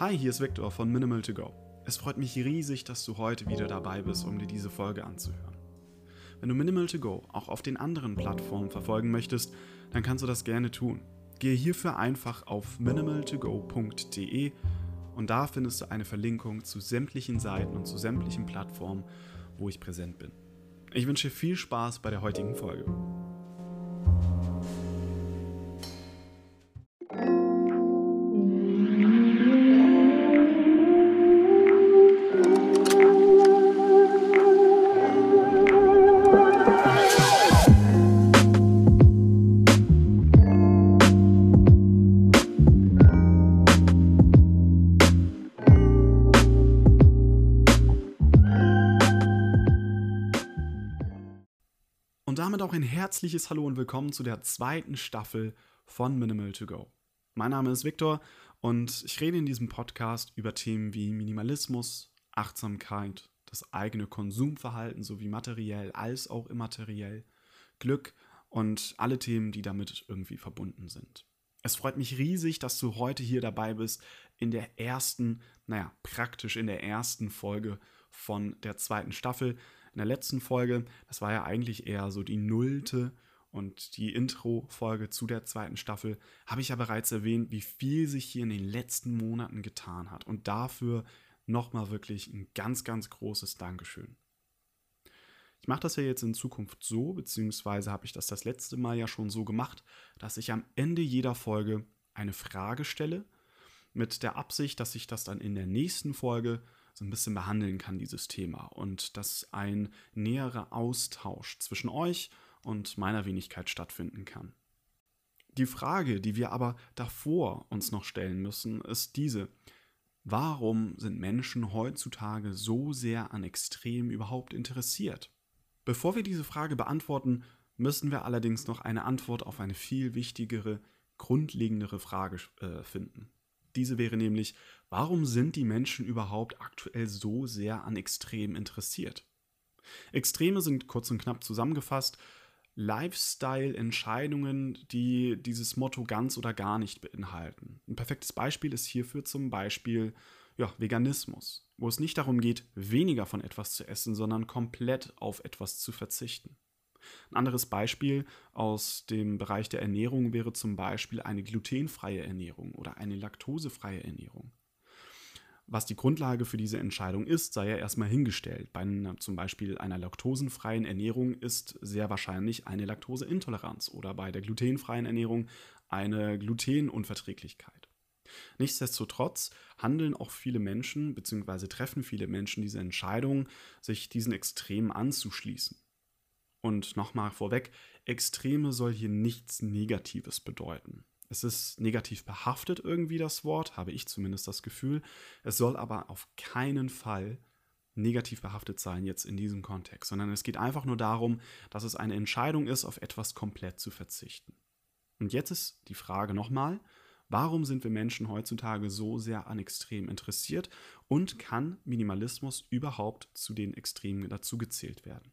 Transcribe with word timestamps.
Hi, 0.00 0.16
hier 0.16 0.30
ist 0.30 0.40
Victor 0.40 0.70
von 0.70 0.90
Minimal 0.90 1.20
to 1.20 1.34
Go. 1.34 1.52
Es 1.84 1.98
freut 1.98 2.16
mich 2.16 2.34
riesig, 2.34 2.84
dass 2.84 3.04
du 3.04 3.18
heute 3.18 3.46
wieder 3.50 3.66
dabei 3.66 4.00
bist, 4.00 4.24
um 4.24 4.38
dir 4.38 4.46
diese 4.46 4.70
Folge 4.70 5.04
anzuhören. 5.04 5.58
Wenn 6.40 6.48
du 6.48 6.54
Minimal 6.54 6.86
to 6.86 6.98
Go 6.98 7.22
auch 7.28 7.50
auf 7.50 7.60
den 7.60 7.76
anderen 7.76 8.16
Plattformen 8.16 8.70
verfolgen 8.70 9.10
möchtest, 9.10 9.52
dann 9.90 10.02
kannst 10.02 10.22
du 10.22 10.26
das 10.26 10.44
gerne 10.44 10.70
tun. 10.70 11.02
Gehe 11.38 11.54
hierfür 11.54 11.98
einfach 11.98 12.46
auf 12.46 12.80
minimaltogo.de 12.80 14.52
und 15.16 15.28
da 15.28 15.46
findest 15.46 15.82
du 15.82 15.90
eine 15.90 16.06
Verlinkung 16.06 16.64
zu 16.64 16.80
sämtlichen 16.80 17.38
Seiten 17.38 17.76
und 17.76 17.86
zu 17.86 17.98
sämtlichen 17.98 18.46
Plattformen, 18.46 19.04
wo 19.58 19.68
ich 19.68 19.80
präsent 19.80 20.18
bin. 20.18 20.32
Ich 20.94 21.06
wünsche 21.06 21.28
viel 21.28 21.56
Spaß 21.56 21.98
bei 21.98 22.08
der 22.08 22.22
heutigen 22.22 22.54
Folge. 22.54 22.86
Und 52.30 52.38
damit 52.38 52.62
auch 52.62 52.72
ein 52.72 52.84
herzliches 52.84 53.50
Hallo 53.50 53.66
und 53.66 53.76
willkommen 53.76 54.12
zu 54.12 54.22
der 54.22 54.40
zweiten 54.42 54.96
Staffel 54.96 55.52
von 55.84 56.16
Minimal 56.16 56.52
to 56.52 56.64
Go. 56.64 56.92
Mein 57.34 57.50
Name 57.50 57.72
ist 57.72 57.82
Viktor 57.82 58.20
und 58.60 59.02
ich 59.04 59.20
rede 59.20 59.36
in 59.36 59.46
diesem 59.46 59.68
Podcast 59.68 60.30
über 60.36 60.54
Themen 60.54 60.94
wie 60.94 61.10
Minimalismus, 61.10 62.14
Achtsamkeit, 62.30 63.28
das 63.46 63.72
eigene 63.72 64.06
Konsumverhalten 64.06 65.02
sowie 65.02 65.26
materiell 65.26 65.90
als 65.90 66.30
auch 66.30 66.46
immateriell, 66.46 67.24
Glück 67.80 68.14
und 68.48 68.94
alle 68.96 69.18
Themen, 69.18 69.50
die 69.50 69.62
damit 69.62 70.04
irgendwie 70.06 70.36
verbunden 70.36 70.88
sind. 70.88 71.26
Es 71.64 71.74
freut 71.74 71.96
mich 71.96 72.16
riesig, 72.16 72.60
dass 72.60 72.78
du 72.78 72.94
heute 72.94 73.24
hier 73.24 73.40
dabei 73.40 73.74
bist 73.74 74.04
in 74.36 74.52
der 74.52 74.78
ersten, 74.78 75.40
naja, 75.66 75.92
praktisch 76.04 76.56
in 76.56 76.68
der 76.68 76.84
ersten 76.84 77.28
Folge 77.28 77.80
von 78.12 78.56
der 78.60 78.76
zweiten 78.76 79.10
Staffel 79.10 79.58
in 79.92 79.98
der 79.98 80.06
letzten 80.06 80.40
Folge, 80.40 80.84
das 81.08 81.20
war 81.20 81.32
ja 81.32 81.44
eigentlich 81.44 81.86
eher 81.86 82.10
so 82.10 82.22
die 82.22 82.36
nullte 82.36 83.12
und 83.50 83.96
die 83.96 84.12
Intro-Folge 84.14 85.10
zu 85.10 85.26
der 85.26 85.44
zweiten 85.44 85.76
Staffel, 85.76 86.18
habe 86.46 86.60
ich 86.60 86.68
ja 86.68 86.76
bereits 86.76 87.10
erwähnt, 87.10 87.50
wie 87.50 87.60
viel 87.60 88.06
sich 88.06 88.24
hier 88.24 88.44
in 88.44 88.50
den 88.50 88.64
letzten 88.64 89.16
Monaten 89.16 89.62
getan 89.62 90.10
hat. 90.10 90.26
Und 90.26 90.46
dafür 90.46 91.04
nochmal 91.46 91.90
wirklich 91.90 92.28
ein 92.28 92.48
ganz, 92.54 92.84
ganz 92.84 93.10
großes 93.10 93.56
Dankeschön. 93.56 94.16
Ich 95.60 95.68
mache 95.68 95.80
das 95.80 95.96
ja 95.96 96.02
jetzt 96.02 96.22
in 96.22 96.32
Zukunft 96.32 96.82
so, 96.82 97.12
beziehungsweise 97.12 97.90
habe 97.90 98.06
ich 98.06 98.12
das 98.12 98.26
das 98.26 98.44
letzte 98.44 98.76
Mal 98.76 98.96
ja 98.96 99.06
schon 99.06 99.28
so 99.28 99.44
gemacht, 99.44 99.84
dass 100.18 100.36
ich 100.36 100.52
am 100.52 100.64
Ende 100.74 101.02
jeder 101.02 101.34
Folge 101.34 101.84
eine 102.14 102.32
Frage 102.32 102.84
stelle, 102.84 103.26
mit 103.92 104.22
der 104.22 104.36
Absicht, 104.36 104.80
dass 104.80 104.94
ich 104.94 105.06
das 105.06 105.24
dann 105.24 105.40
in 105.40 105.54
der 105.54 105.66
nächsten 105.66 106.14
Folge 106.14 106.62
so 107.00 107.06
ein 107.06 107.10
bisschen 107.10 107.34
behandeln 107.34 107.78
kann, 107.78 107.98
dieses 107.98 108.28
Thema. 108.28 108.66
Und 108.66 109.16
dass 109.16 109.48
ein 109.52 109.88
näherer 110.14 110.70
Austausch 110.70 111.58
zwischen 111.58 111.88
euch 111.88 112.30
und 112.62 112.98
meiner 112.98 113.24
Wenigkeit 113.24 113.70
stattfinden 113.70 114.26
kann. 114.26 114.52
Die 115.56 115.66
Frage, 115.66 116.20
die 116.20 116.36
wir 116.36 116.52
aber 116.52 116.76
davor 116.94 117.66
uns 117.70 117.90
noch 117.90 118.04
stellen 118.04 118.40
müssen, 118.40 118.82
ist 118.82 119.16
diese. 119.16 119.48
Warum 120.24 120.94
sind 120.98 121.18
Menschen 121.18 121.72
heutzutage 121.72 122.52
so 122.52 122.92
sehr 122.92 123.32
an 123.32 123.44
Extrem 123.44 124.10
überhaupt 124.10 124.52
interessiert? 124.52 125.30
Bevor 125.86 126.14
wir 126.14 126.22
diese 126.22 126.44
Frage 126.44 126.76
beantworten, 126.76 127.44
müssen 127.78 128.10
wir 128.10 128.26
allerdings 128.26 128.66
noch 128.66 128.82
eine 128.82 129.04
Antwort 129.04 129.44
auf 129.46 129.58
eine 129.58 129.74
viel 129.74 130.14
wichtigere, 130.14 130.80
grundlegendere 131.16 131.98
Frage 131.98 132.36
äh, 132.60 132.82
finden. 132.82 133.30
Diese 133.76 133.98
wäre 133.98 134.16
nämlich, 134.16 134.54
warum 134.88 135.26
sind 135.26 135.56
die 135.56 135.64
Menschen 135.64 136.06
überhaupt 136.06 136.60
aktuell 136.60 137.06
so 137.06 137.46
sehr 137.46 137.84
an 137.84 137.96
Extremen 137.96 138.56
interessiert? 138.56 139.26
Extreme 140.12 140.60
sind 140.60 140.86
kurz 140.86 141.10
und 141.10 141.18
knapp 141.18 141.42
zusammengefasst 141.42 142.18
Lifestyle-Entscheidungen, 142.76 144.78
die 144.90 145.42
dieses 145.42 145.76
Motto 145.76 146.04
ganz 146.04 146.38
oder 146.38 146.54
gar 146.54 146.78
nicht 146.78 147.00
beinhalten. 147.00 147.80
Ein 147.88 147.96
perfektes 147.96 148.32
Beispiel 148.32 148.72
ist 148.72 148.86
hierfür 148.86 149.24
zum 149.24 149.50
Beispiel 149.50 150.14
ja, 150.56 150.72
Veganismus, 150.78 151.68
wo 151.76 151.88
es 151.88 152.00
nicht 152.00 152.18
darum 152.18 152.40
geht, 152.40 152.64
weniger 152.74 153.26
von 153.26 153.42
etwas 153.42 153.72
zu 153.72 153.86
essen, 153.86 154.14
sondern 154.14 154.46
komplett 154.46 155.12
auf 155.16 155.44
etwas 155.44 155.78
zu 155.78 155.92
verzichten. 155.92 156.56
Ein 157.30 157.36
anderes 157.36 157.66
Beispiel 157.66 158.24
aus 158.52 159.06
dem 159.06 159.38
Bereich 159.38 159.68
der 159.68 159.82
Ernährung 159.82 160.32
wäre 160.32 160.52
zum 160.52 160.76
Beispiel 160.76 161.20
eine 161.20 161.42
glutenfreie 161.42 162.22
Ernährung 162.24 162.72
oder 162.72 162.98
eine 162.98 163.16
laktosefreie 163.16 164.02
Ernährung. 164.04 164.52
Was 165.72 165.86
die 165.86 165.94
Grundlage 165.94 166.44
für 166.46 166.56
diese 166.56 166.78
Entscheidung 166.78 167.28
ist, 167.28 167.52
sei 167.54 167.68
ja 167.68 167.76
erstmal 167.76 168.08
hingestellt. 168.08 168.72
Bei 168.72 168.80
einer, 168.80 169.16
zum 169.18 169.36
Beispiel 169.36 169.78
einer 169.78 169.98
laktosenfreien 169.98 170.84
Ernährung 170.84 171.34
ist 171.34 171.78
sehr 171.80 172.10
wahrscheinlich 172.10 172.66
eine 172.66 172.86
Laktoseintoleranz 172.86 173.88
oder 173.88 174.12
bei 174.12 174.32
der 174.32 174.42
glutenfreien 174.42 175.06
Ernährung 175.06 175.46
eine 175.88 176.40
Glutenunverträglichkeit. 176.40 177.88
Nichtsdestotrotz 178.58 179.50
handeln 179.78 180.14
auch 180.14 180.32
viele 180.32 180.58
Menschen 180.58 181.14
bzw. 181.14 181.68
treffen 181.68 182.02
viele 182.02 182.26
Menschen 182.26 182.62
diese 182.62 182.80
Entscheidung, 182.80 183.48
sich 183.80 184.08
diesen 184.08 184.32
Extremen 184.32 184.90
anzuschließen. 184.90 185.76
Und 186.62 186.96
nochmal 186.96 187.30
vorweg, 187.30 187.70
Extreme 188.04 188.72
soll 188.72 188.92
hier 188.92 189.08
nichts 189.08 189.62
Negatives 189.62 190.40
bedeuten. 190.40 191.04
Es 191.30 191.44
ist 191.44 191.80
negativ 191.80 192.24
behaftet 192.24 192.80
irgendwie 192.80 193.18
das 193.18 193.44
Wort, 193.44 193.76
habe 193.76 193.92
ich 193.92 194.06
zumindest 194.06 194.48
das 194.48 194.62
Gefühl. 194.62 195.00
Es 195.44 195.56
soll 195.56 195.76
aber 195.76 196.10
auf 196.10 196.28
keinen 196.36 196.88
Fall 196.88 197.38
negativ 197.94 198.40
behaftet 198.42 198.80
sein 198.80 199.04
jetzt 199.04 199.24
in 199.24 199.36
diesem 199.36 199.62
Kontext, 199.62 200.10
sondern 200.10 200.32
es 200.32 200.42
geht 200.42 200.56
einfach 200.56 200.84
nur 200.84 200.96
darum, 200.96 201.40
dass 201.70 201.84
es 201.84 201.96
eine 201.96 202.14
Entscheidung 202.14 202.66
ist, 202.66 202.84
auf 202.84 203.00
etwas 203.00 203.34
komplett 203.34 203.78
zu 203.78 203.90
verzichten. 203.90 204.54
Und 205.20 205.32
jetzt 205.32 205.50
ist 205.50 205.80
die 205.88 205.94
Frage 205.94 206.34
nochmal, 206.34 206.80
warum 207.28 207.64
sind 207.64 207.84
wir 207.84 207.90
Menschen 207.90 208.28
heutzutage 208.28 208.90
so 208.90 209.18
sehr 209.18 209.46
an 209.46 209.58
Extremen 209.58 210.08
interessiert 210.08 210.68
und 211.08 211.38
kann 211.38 211.78
Minimalismus 211.84 212.66
überhaupt 212.70 213.28
zu 213.34 213.54
den 213.54 213.74
Extremen 213.74 214.28
dazugezählt 214.28 215.04
werden? 215.04 215.30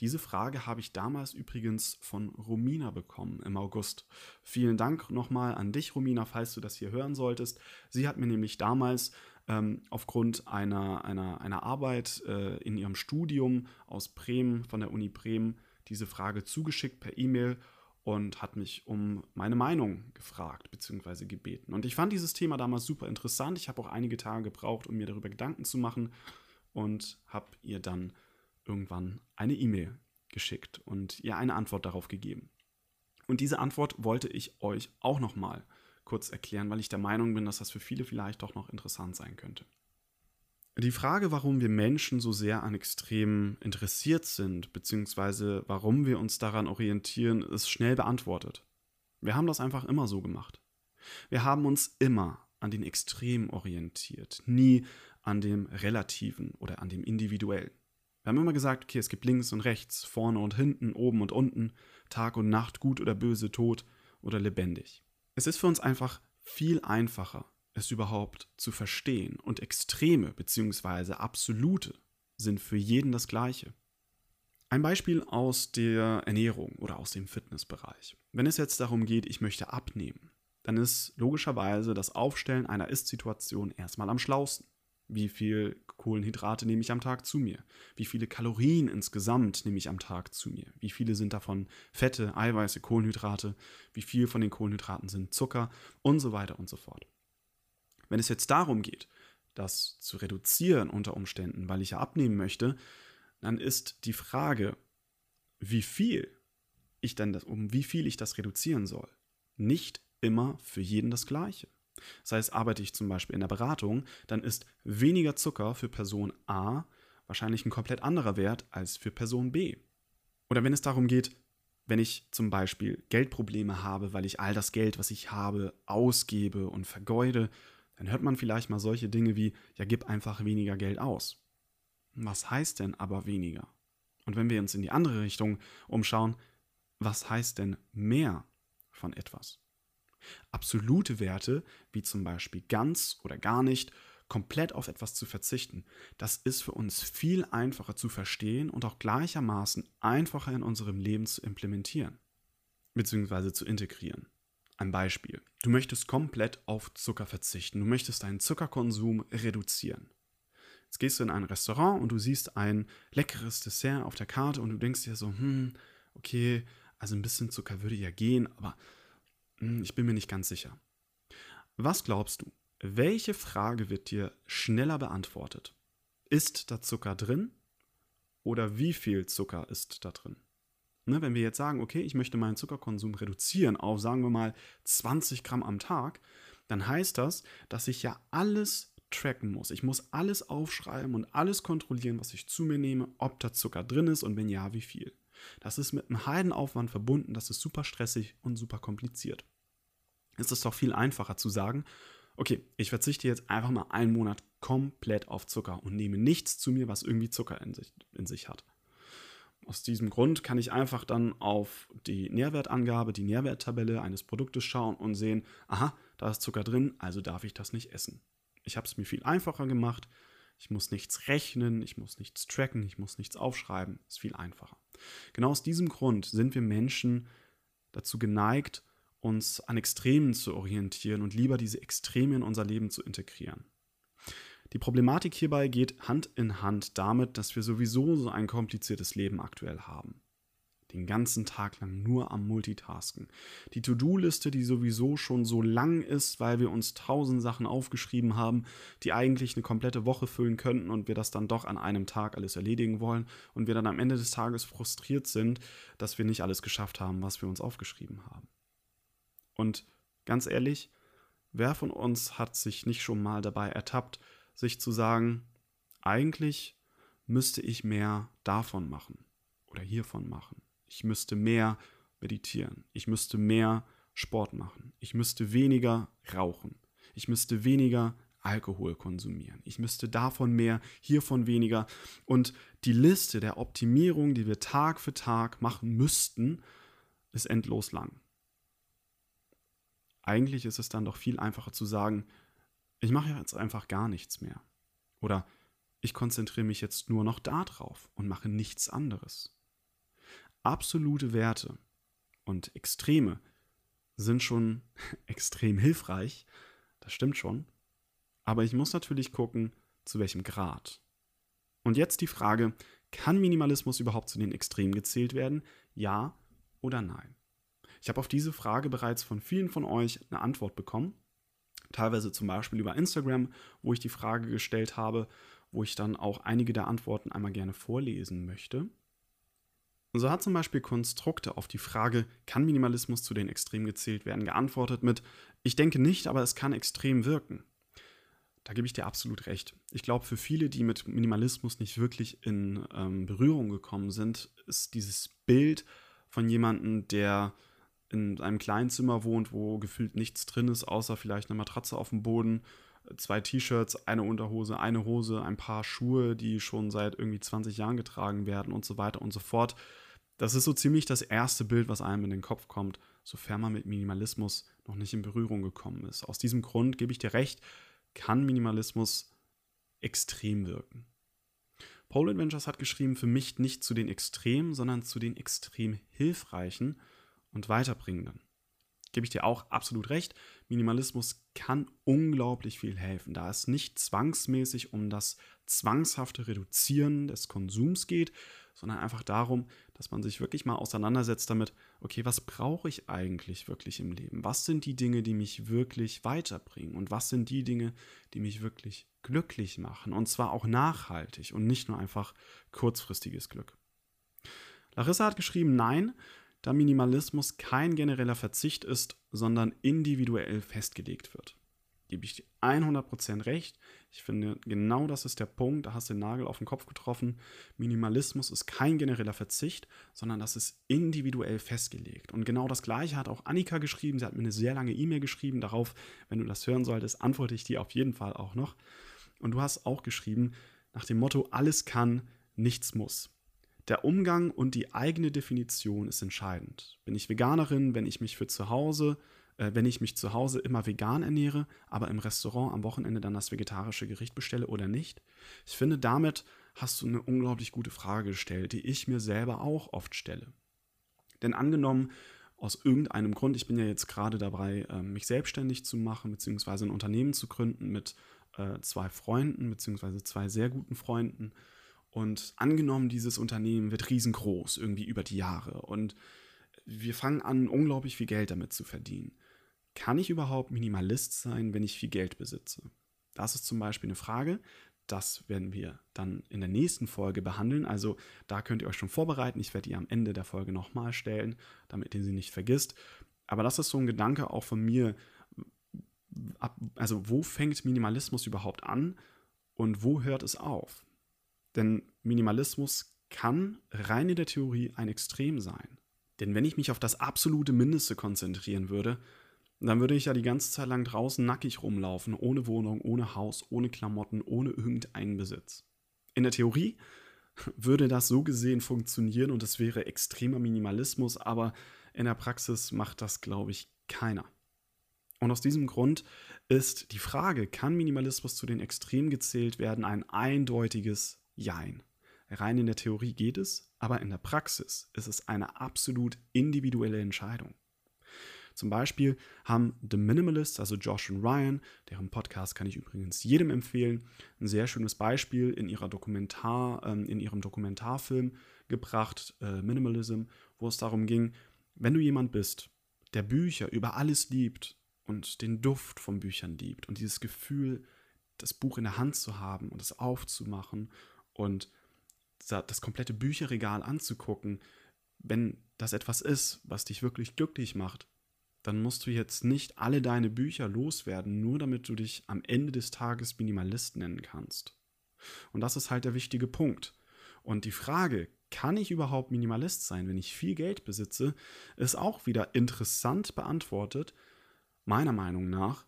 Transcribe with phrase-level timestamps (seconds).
[0.00, 4.06] Diese Frage habe ich damals übrigens von Romina bekommen im August.
[4.42, 7.60] Vielen Dank nochmal an dich, Romina, falls du das hier hören solltest.
[7.88, 9.12] Sie hat mir nämlich damals
[9.48, 15.08] ähm, aufgrund einer, einer, einer Arbeit äh, in ihrem Studium aus Bremen, von der Uni
[15.08, 15.58] Bremen,
[15.88, 17.56] diese Frage zugeschickt per E-Mail
[18.04, 21.26] und hat mich um meine Meinung gefragt bzw.
[21.26, 21.74] gebeten.
[21.74, 23.58] Und ich fand dieses Thema damals super interessant.
[23.58, 26.12] Ich habe auch einige Tage gebraucht, um mir darüber Gedanken zu machen
[26.72, 28.12] und habe ihr dann
[28.64, 29.98] irgendwann eine E-Mail
[30.28, 32.50] geschickt und ihr eine Antwort darauf gegeben.
[33.26, 35.64] Und diese Antwort wollte ich euch auch nochmal
[36.04, 39.14] kurz erklären, weil ich der Meinung bin, dass das für viele vielleicht doch noch interessant
[39.14, 39.64] sein könnte.
[40.78, 46.38] Die Frage, warum wir Menschen so sehr an Extremen interessiert sind, beziehungsweise warum wir uns
[46.38, 48.64] daran orientieren, ist schnell beantwortet.
[49.20, 50.60] Wir haben das einfach immer so gemacht.
[51.28, 54.86] Wir haben uns immer an den Extremen orientiert, nie
[55.22, 57.70] an dem Relativen oder an dem Individuellen.
[58.22, 61.32] Wir haben immer gesagt, okay, es gibt links und rechts, vorne und hinten, oben und
[61.32, 61.72] unten,
[62.10, 63.84] Tag und Nacht, gut oder böse, tot
[64.20, 65.02] oder lebendig.
[65.34, 71.14] Es ist für uns einfach viel einfacher, es überhaupt zu verstehen und Extreme bzw.
[71.14, 71.94] Absolute
[72.36, 73.72] sind für jeden das gleiche.
[74.68, 78.16] Ein Beispiel aus der Ernährung oder aus dem Fitnessbereich.
[78.32, 80.30] Wenn es jetzt darum geht, ich möchte abnehmen,
[80.62, 84.66] dann ist logischerweise das Aufstellen einer Ist-Situation erstmal am schlausten.
[85.12, 87.62] Wie viel Kohlenhydrate nehme ich am Tag zu mir?
[87.96, 90.66] Wie viele Kalorien insgesamt nehme ich am Tag zu mir?
[90.78, 93.54] Wie viele sind davon Fette, Eiweiße, Kohlenhydrate?
[93.92, 95.70] Wie viel von den Kohlenhydraten sind Zucker?
[96.02, 97.06] Und so weiter und so fort.
[98.08, 99.08] Wenn es jetzt darum geht,
[99.54, 102.76] das zu reduzieren unter Umständen, weil ich ja abnehmen möchte,
[103.40, 104.76] dann ist die Frage,
[105.58, 106.36] wie viel
[107.00, 109.08] ich dann das, um wie viel ich das reduzieren soll,
[109.56, 111.68] nicht immer für jeden das gleiche.
[112.22, 116.32] Das heißt, arbeite ich zum Beispiel in der Beratung, dann ist weniger Zucker für Person
[116.46, 116.84] A
[117.30, 119.76] wahrscheinlich ein komplett anderer Wert als für Person B.
[120.48, 121.36] Oder wenn es darum geht,
[121.86, 126.68] wenn ich zum Beispiel Geldprobleme habe, weil ich all das Geld, was ich habe, ausgebe
[126.68, 127.48] und vergeude,
[127.94, 131.40] dann hört man vielleicht mal solche Dinge wie, ja, gib einfach weniger Geld aus.
[132.14, 133.68] Was heißt denn aber weniger?
[134.26, 136.34] Und wenn wir uns in die andere Richtung umschauen,
[136.98, 138.44] was heißt denn mehr
[138.90, 139.60] von etwas?
[140.50, 141.62] Absolute Werte,
[141.92, 143.92] wie zum Beispiel ganz oder gar nicht,
[144.28, 145.84] komplett auf etwas zu verzichten,
[146.16, 151.26] das ist für uns viel einfacher zu verstehen und auch gleichermaßen einfacher in unserem Leben
[151.26, 152.18] zu implementieren
[152.94, 153.52] bzw.
[153.52, 154.28] zu integrieren.
[154.76, 155.42] Ein Beispiel.
[155.62, 157.80] Du möchtest komplett auf Zucker verzichten.
[157.80, 160.08] Du möchtest deinen Zuckerkonsum reduzieren.
[160.86, 164.62] Jetzt gehst du in ein Restaurant und du siehst ein leckeres Dessert auf der Karte
[164.62, 165.74] und du denkst dir so, hm,
[166.14, 166.64] okay,
[166.98, 168.76] also ein bisschen Zucker würde ja gehen, aber
[169.60, 170.78] ich bin mir nicht ganz sicher.
[171.76, 172.52] Was glaubst du?
[172.80, 175.74] Welche Frage wird dir schneller beantwortet?
[176.30, 177.52] Ist da Zucker drin?
[178.42, 180.36] Oder wie viel Zucker ist da drin?
[181.06, 184.54] Ne, wenn wir jetzt sagen, okay, ich möchte meinen Zuckerkonsum reduzieren auf, sagen wir mal,
[184.84, 186.20] 20 Gramm am Tag,
[186.68, 189.70] dann heißt das, dass ich ja alles tracken muss.
[189.70, 193.82] Ich muss alles aufschreiben und alles kontrollieren, was ich zu mir nehme, ob da Zucker
[193.82, 195.12] drin ist und wenn ja, wie viel.
[195.60, 199.44] Das ist mit einem Heidenaufwand verbunden, das ist super stressig und super kompliziert.
[200.36, 201.84] Es ist doch viel einfacher zu sagen,
[202.36, 206.72] okay, ich verzichte jetzt einfach mal einen Monat komplett auf Zucker und nehme nichts zu
[206.72, 208.64] mir, was irgendwie Zucker in sich, in sich hat.
[209.66, 214.96] Aus diesem Grund kann ich einfach dann auf die Nährwertangabe, die Nährwerttabelle eines Produktes schauen
[214.96, 218.20] und sehen, aha, da ist Zucker drin, also darf ich das nicht essen.
[218.64, 220.08] Ich habe es mir viel einfacher gemacht.
[220.58, 224.00] Ich muss nichts rechnen, ich muss nichts tracken, ich muss nichts aufschreiben.
[224.08, 224.76] Ist viel einfacher.
[225.32, 227.26] Genau aus diesem Grund sind wir Menschen
[227.92, 228.82] dazu geneigt,
[229.20, 233.64] uns an Extremen zu orientieren und lieber diese Extreme in unser Leben zu integrieren.
[234.72, 239.40] Die Problematik hierbei geht Hand in Hand damit, dass wir sowieso so ein kompliziertes Leben
[239.40, 240.22] aktuell haben
[240.92, 243.28] den ganzen Tag lang nur am Multitasken.
[243.74, 248.64] Die To-Do-Liste, die sowieso schon so lang ist, weil wir uns tausend Sachen aufgeschrieben haben,
[249.02, 252.36] die eigentlich eine komplette Woche füllen könnten und wir das dann doch an einem Tag
[252.36, 255.60] alles erledigen wollen und wir dann am Ende des Tages frustriert sind,
[255.98, 258.48] dass wir nicht alles geschafft haben, was wir uns aufgeschrieben haben.
[259.54, 259.86] Und
[260.24, 260.90] ganz ehrlich,
[261.52, 264.20] wer von uns hat sich nicht schon mal dabei ertappt,
[264.54, 265.46] sich zu sagen,
[266.02, 266.78] eigentlich
[267.26, 269.24] müsste ich mehr davon machen
[269.66, 270.62] oder hiervon machen.
[270.90, 271.78] Ich müsste mehr
[272.20, 272.84] meditieren.
[272.92, 274.92] Ich müsste mehr Sport machen.
[274.98, 276.74] Ich müsste weniger rauchen.
[277.14, 279.60] Ich müsste weniger Alkohol konsumieren.
[279.64, 281.86] Ich müsste davon mehr, hiervon weniger.
[282.24, 282.52] Und
[282.84, 286.60] die Liste der Optimierung, die wir Tag für Tag machen müssten,
[287.32, 288.20] ist endlos lang.
[290.22, 292.26] Eigentlich ist es dann doch viel einfacher zu sagen,
[292.98, 294.60] ich mache jetzt einfach gar nichts mehr.
[295.20, 295.46] Oder
[296.00, 299.54] ich konzentriere mich jetzt nur noch darauf und mache nichts anderes
[300.62, 301.78] absolute Werte
[302.44, 303.40] und Extreme
[304.16, 304.82] sind schon
[305.26, 306.46] extrem hilfreich,
[307.00, 307.66] das stimmt schon,
[308.44, 309.72] aber ich muss natürlich gucken,
[310.04, 311.00] zu welchem Grad.
[311.84, 312.74] Und jetzt die Frage,
[313.10, 315.62] kann Minimalismus überhaupt zu den Extremen gezählt werden?
[315.94, 316.36] Ja
[316.80, 317.34] oder nein?
[318.02, 321.14] Ich habe auf diese Frage bereits von vielen von euch eine Antwort bekommen.
[321.92, 323.52] Teilweise zum Beispiel über Instagram,
[323.82, 325.28] wo ich die Frage gestellt habe,
[325.72, 328.88] wo ich dann auch einige der Antworten einmal gerne vorlesen möchte.
[330.12, 334.44] So hat zum Beispiel Konstrukte auf die Frage, kann Minimalismus zu den Extremen gezählt werden,
[334.44, 335.22] geantwortet mit,
[335.62, 337.62] ich denke nicht, aber es kann extrem wirken.
[338.64, 339.74] Da gebe ich dir absolut recht.
[339.90, 344.94] Ich glaube, für viele, die mit Minimalismus nicht wirklich in ähm, Berührung gekommen sind, ist
[344.94, 345.84] dieses Bild
[346.28, 347.54] von jemandem, der
[348.10, 352.10] in einem kleinen Zimmer wohnt, wo gefühlt nichts drin ist, außer vielleicht eine Matratze auf
[352.10, 352.62] dem Boden,
[353.16, 357.96] zwei T-Shirts, eine Unterhose, eine Hose, ein paar Schuhe, die schon seit irgendwie 20 Jahren
[357.96, 359.74] getragen werden und so weiter und so fort.
[360.36, 363.72] Das ist so ziemlich das erste Bild, was einem in den Kopf kommt, sofern man
[363.72, 366.24] mit Minimalismus noch nicht in Berührung gekommen ist.
[366.24, 367.60] Aus diesem Grund gebe ich dir recht,
[368.14, 369.34] kann Minimalismus
[370.00, 371.04] extrem wirken.
[372.08, 377.00] Pole Adventures hat geschrieben, für mich nicht zu den Extremen, sondern zu den extrem hilfreichen
[377.52, 378.40] und weiterbringenden.
[379.12, 380.34] Gebe ich dir auch absolut recht.
[380.68, 385.36] Minimalismus kann unglaublich viel helfen, da es nicht zwangsmäßig um das
[385.66, 388.32] zwangshafte Reduzieren des Konsums geht,
[388.74, 393.68] sondern einfach darum, dass man sich wirklich mal auseinandersetzt damit, okay, was brauche ich eigentlich
[393.68, 394.42] wirklich im Leben?
[394.42, 396.94] Was sind die Dinge, die mich wirklich weiterbringen?
[396.94, 397.92] Und was sind die Dinge,
[398.32, 400.12] die mich wirklich glücklich machen?
[400.12, 402.32] Und zwar auch nachhaltig und nicht nur einfach
[402.72, 403.76] kurzfristiges Glück.
[404.94, 406.14] Larissa hat geschrieben, nein,
[406.62, 411.56] da Minimalismus kein genereller Verzicht ist, sondern individuell festgelegt wird.
[412.08, 413.78] Gebe ich dir 100% recht.
[414.10, 415.86] Ich finde, genau das ist der Punkt.
[415.86, 417.38] Da hast du den Nagel auf den Kopf getroffen.
[417.76, 422.32] Minimalismus ist kein genereller Verzicht, sondern das ist individuell festgelegt.
[422.32, 424.18] Und genau das Gleiche hat auch Annika geschrieben.
[424.18, 425.60] Sie hat mir eine sehr lange E-Mail geschrieben.
[425.60, 425.94] Darauf,
[426.28, 428.74] wenn du das hören solltest, antworte ich dir auf jeden Fall auch noch.
[429.38, 430.52] Und du hast auch geschrieben,
[430.92, 432.22] nach dem Motto: alles kann,
[432.56, 433.30] nichts muss.
[433.90, 437.00] Der Umgang und die eigene Definition ist entscheidend.
[437.04, 439.18] Bin ich Veganerin, wenn ich mich für zu Hause,
[439.56, 443.34] äh, wenn ich mich zu Hause immer vegan ernähre, aber im Restaurant am Wochenende dann
[443.34, 445.20] das vegetarische Gericht bestelle oder nicht?
[445.66, 446.44] Ich finde, damit
[446.76, 450.46] hast du eine unglaublich gute Frage gestellt, die ich mir selber auch oft stelle.
[451.42, 452.12] Denn angenommen,
[452.58, 456.86] aus irgendeinem Grund, ich bin ja jetzt gerade dabei, ähm, mich selbstständig zu machen, beziehungsweise
[456.86, 458.14] ein Unternehmen zu gründen mit
[458.56, 461.50] äh, zwei Freunden, beziehungsweise zwei sehr guten Freunden.
[462.10, 465.82] Und angenommen, dieses Unternehmen wird riesengroß, irgendwie über die Jahre.
[465.82, 466.14] Und
[466.84, 469.32] wir fangen an, unglaublich viel Geld damit zu verdienen.
[469.94, 472.82] Kann ich überhaupt Minimalist sein, wenn ich viel Geld besitze?
[473.34, 474.60] Das ist zum Beispiel eine Frage.
[475.06, 477.84] Das werden wir dann in der nächsten Folge behandeln.
[477.86, 479.60] Also da könnt ihr euch schon vorbereiten.
[479.60, 481.56] Ich werde die am Ende der Folge nochmal stellen,
[481.88, 482.94] damit ihr sie nicht vergisst.
[483.46, 485.16] Aber das ist so ein Gedanke auch von mir.
[486.94, 489.18] Also wo fängt Minimalismus überhaupt an
[489.74, 491.04] und wo hört es auf?
[491.76, 495.98] Denn Minimalismus kann rein in der Theorie ein Extrem sein.
[496.40, 499.18] Denn wenn ich mich auf das absolute Mindeste konzentrieren würde,
[499.80, 503.64] dann würde ich ja die ganze Zeit lang draußen nackig rumlaufen, ohne Wohnung, ohne Haus,
[503.70, 505.84] ohne Klamotten, ohne irgendeinen Besitz.
[506.34, 506.96] In der Theorie
[507.76, 511.72] würde das so gesehen funktionieren und es wäre extremer Minimalismus, aber
[512.12, 514.44] in der Praxis macht das, glaube ich, keiner.
[515.40, 516.24] Und aus diesem Grund
[516.68, 522.02] ist die Frage, kann Minimalismus zu den Extremen gezählt werden, ein eindeutiges Jein.
[522.48, 527.20] Rein in der Theorie geht es, aber in der Praxis ist es eine absolut individuelle
[527.20, 527.74] Entscheidung.
[528.74, 533.68] Zum Beispiel haben The Minimalists, also Josh und Ryan, deren Podcast kann ich übrigens jedem
[533.68, 534.24] empfehlen,
[534.58, 538.56] ein sehr schönes Beispiel in, ihrer Dokumentar, äh, in ihrem Dokumentarfilm
[538.88, 540.44] gebracht, äh, Minimalism,
[540.78, 541.52] wo es darum ging,
[541.94, 542.88] wenn du jemand bist,
[543.34, 548.02] der Bücher über alles liebt und den Duft von Büchern liebt und dieses Gefühl,
[548.56, 551.10] das Buch in der Hand zu haben und es aufzumachen
[551.60, 551.90] und
[552.66, 554.80] das komplette Bücherregal anzugucken,
[555.38, 558.26] wenn das etwas ist, was dich wirklich glücklich macht,
[558.82, 562.92] dann musst du jetzt nicht alle deine Bücher loswerden, nur damit du dich am Ende
[562.92, 564.96] des Tages Minimalist nennen kannst.
[565.72, 567.12] Und das ist halt der wichtige Punkt.
[567.62, 571.54] Und die Frage, kann ich überhaupt Minimalist sein, wenn ich viel Geld besitze,
[571.96, 574.32] ist auch wieder interessant beantwortet,
[575.04, 576.06] meiner Meinung nach,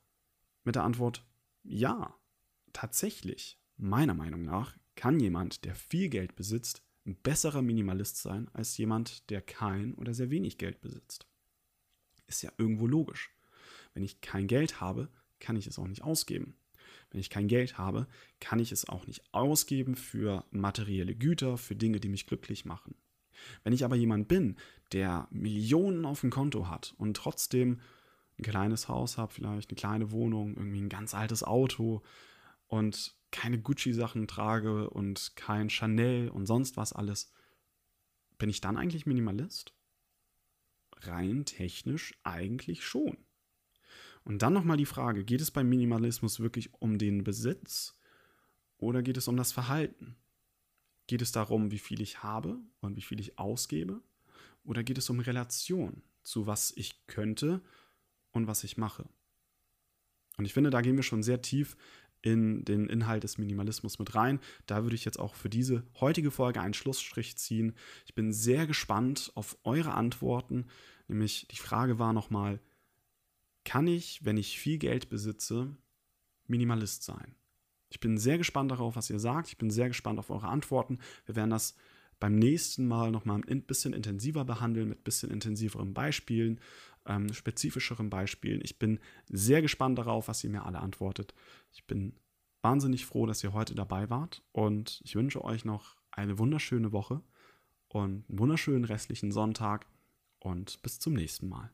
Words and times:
mit 0.65 0.77
der 0.77 0.85
Antwort 0.85 1.27
ja, 1.63 2.15
tatsächlich, 2.73 3.59
meiner 3.77 4.15
Meinung 4.15 4.45
nach 4.45 4.77
kann 4.95 5.21
jemand, 5.21 5.65
der 5.65 5.75
viel 5.75 6.09
Geld 6.09 6.37
besitzt, 6.37 6.83
ein 7.05 7.17
besserer 7.17 7.63
Minimalist 7.63 8.17
sein 8.19 8.49
als 8.53 8.77
jemand, 8.77 9.29
der 9.31 9.43
kein 9.43 9.95
oder 9.95 10.15
sehr 10.15 10.31
wenig 10.31 10.59
Geld 10.59 10.81
besitzt. 10.81 11.27
Ist 12.27 12.43
ja 12.43 12.53
irgendwo 12.59 12.87
logisch. 12.87 13.31
Wenn 13.95 14.03
ich 14.03 14.21
kein 14.21 14.47
Geld 14.47 14.81
habe, 14.81 15.09
kann 15.41 15.57
ich 15.57 15.67
es 15.67 15.79
auch 15.79 15.89
nicht 15.89 16.03
ausgeben. 16.03 16.57
Wenn 17.11 17.21
ich 17.21 17.31
kein 17.31 17.49
Geld 17.49 17.77
habe, 17.79 18.07
kann 18.41 18.59
ich 18.59 18.73
es 18.73 18.89
auch 18.89 19.07
nicht 19.07 19.23
ausgeben 19.33 19.97
für 19.97 20.45
materielle 20.51 21.15
Güter, 21.15 21.59
für 21.59 21.77
Dinge, 21.77 22.01
die 22.01 22.09
mich 22.09 22.27
glücklich 22.27 22.65
machen. 22.65 22.95
Wenn 23.65 23.73
ich 23.73 23.85
aber 23.85 23.97
jemand 23.97 24.29
bin, 24.29 24.57
der 24.93 25.27
Millionen 25.31 26.05
auf 26.05 26.21
dem 26.21 26.31
Konto 26.31 26.69
hat 26.69 26.95
und 26.99 27.17
trotzdem 27.17 27.81
ein 28.39 28.45
kleines 28.45 28.89
Haus 28.89 29.19
habe, 29.19 29.33
vielleicht 29.33 29.71
eine 29.71 29.77
kleine 29.77 30.11
Wohnung, 30.11 30.57
irgendwie 30.57 30.81
ein 30.81 30.89
ganz 30.89 31.15
altes 31.15 31.43
Auto 31.43 32.03
und 32.67 33.15
keine 33.33 33.61
Gucci-Sachen 33.61 34.29
trage 34.29 34.89
und 34.91 35.33
kein 35.35 35.71
Chanel 35.71 36.29
und 36.29 36.47
sonst 36.47 36.77
was 36.77 36.93
alles, 36.93 37.33
bin 38.39 38.49
ich 38.49 38.61
dann 38.61 38.77
eigentlich 38.77 39.07
Minimalist? 39.07 39.75
Rein 40.99 41.45
technisch 41.45 42.15
eigentlich 42.23 42.85
schon. 42.85 43.17
Und 44.25 44.43
dann 44.43 44.53
nochmal 44.53 44.77
die 44.77 44.87
Frage, 44.87 45.25
geht 45.25 45.41
es 45.41 45.51
beim 45.51 45.69
Minimalismus 45.69 46.39
wirklich 46.39 46.73
um 46.75 46.99
den 46.99 47.25
Besitz 47.25 47.99
oder 48.77 49.03
geht 49.03 49.17
es 49.17 49.27
um 49.27 49.37
das 49.37 49.51
Verhalten? 49.51 50.17
Geht 51.09 51.23
es 51.23 51.33
darum, 51.33 51.73
wie 51.73 51.79
viel 51.79 52.01
ich 52.01 52.23
habe 52.23 52.61
und 52.81 52.97
wie 52.97 53.03
viel 53.03 53.19
ich 53.19 53.39
ausgebe? 53.39 54.01
Oder 54.65 54.85
geht 54.85 54.99
es 54.99 55.11
um 55.11 55.19
Relation 55.19 56.03
zu 56.23 56.47
was 56.47 56.73
ich 56.77 57.07
könnte 57.09 57.63
und 58.31 58.47
was 58.47 58.63
ich 58.63 58.77
mache? 58.77 59.09
Und 60.39 60.45
ich 60.45 60.55
finde, 60.55 60.71
da 60.71 60.81
gehen 60.81 60.97
wir 60.97 61.03
schon 61.03 61.23
sehr 61.23 61.43
tief 61.43 61.77
in 62.23 62.65
den 62.65 62.89
Inhalt 62.89 63.25
des 63.25 63.37
Minimalismus 63.37 63.99
mit 63.99 64.15
rein. 64.15 64.41
Da 64.67 64.85
würde 64.85 64.95
ich 64.95 65.05
jetzt 65.05 65.19
auch 65.19 65.35
für 65.35 65.49
diese 65.49 65.85
heutige 66.01 66.31
Folge 66.31 66.61
einen 66.61 66.75
Schlussstrich 66.75 67.37
ziehen. 67.37 67.75
Ich 68.07 68.15
bin 68.15 68.33
sehr 68.33 68.67
gespannt 68.67 69.33
auf 69.35 69.59
eure 69.65 69.95
Antworten. 69.95 70.67
Nämlich 71.09 71.47
die 71.51 71.59
Frage 71.59 71.99
war 71.99 72.13
nochmal, 72.13 72.61
kann 73.65 73.87
ich, 73.87 74.25
wenn 74.25 74.37
ich 74.37 74.59
viel 74.59 74.79
Geld 74.79 75.09
besitze, 75.11 75.77
Minimalist 76.47 77.03
sein? 77.03 77.35
Ich 77.91 78.01
bin 78.01 78.17
sehr 78.17 78.39
gespannt 78.39 78.71
darauf, 78.71 78.97
was 78.97 79.11
ihr 79.11 79.19
sagt. 79.19 79.49
Ich 79.49 79.59
bin 79.59 79.71
sehr 79.71 79.89
gespannt 79.89 80.19
auf 80.19 80.31
eure 80.31 80.49
Antworten. 80.49 80.99
Wir 81.27 81.37
werden 81.37 81.51
das 81.51 81.75
beim 82.19 82.37
nächsten 82.37 82.87
Mal 82.87 83.11
nochmal 83.11 83.43
ein 83.49 83.63
bisschen 83.63 83.93
intensiver 83.93 84.45
behandeln, 84.45 84.89
mit 84.89 85.01
ein 85.01 85.03
bisschen 85.03 85.31
intensiveren 85.31 85.93
Beispielen, 85.93 86.61
ähm, 87.07 87.33
spezifischeren 87.33 88.11
Beispielen. 88.11 88.61
Ich 88.63 88.79
bin 88.79 89.01
sehr 89.29 89.63
gespannt 89.63 89.99
darauf, 89.99 90.29
was 90.29 90.43
ihr 90.45 90.51
mir 90.51 90.65
alle 90.65 90.81
antwortet. 90.81 91.35
Ich 91.73 91.87
bin 91.87 92.15
wahnsinnig 92.63 93.07
froh, 93.07 93.27
dass 93.27 93.43
ihr 93.43 93.53
heute 93.53 93.75
dabei 93.75 94.09
wart 94.11 94.43
und 94.53 95.01
ich 95.05 95.17
wünsche 95.17 95.45
euch 95.45 95.65
noch 95.65 95.97
eine 96.11 96.39
wunderschöne 96.39 96.93
Woche 96.93 97.23
und 97.89 98.25
einen 98.29 98.39
wunderschönen 98.39 98.85
restlichen 98.85 99.33
Sonntag 99.33 99.87
und 100.39 100.81
bis 100.83 100.99
zum 100.99 101.15
nächsten 101.15 101.49
Mal. 101.49 101.71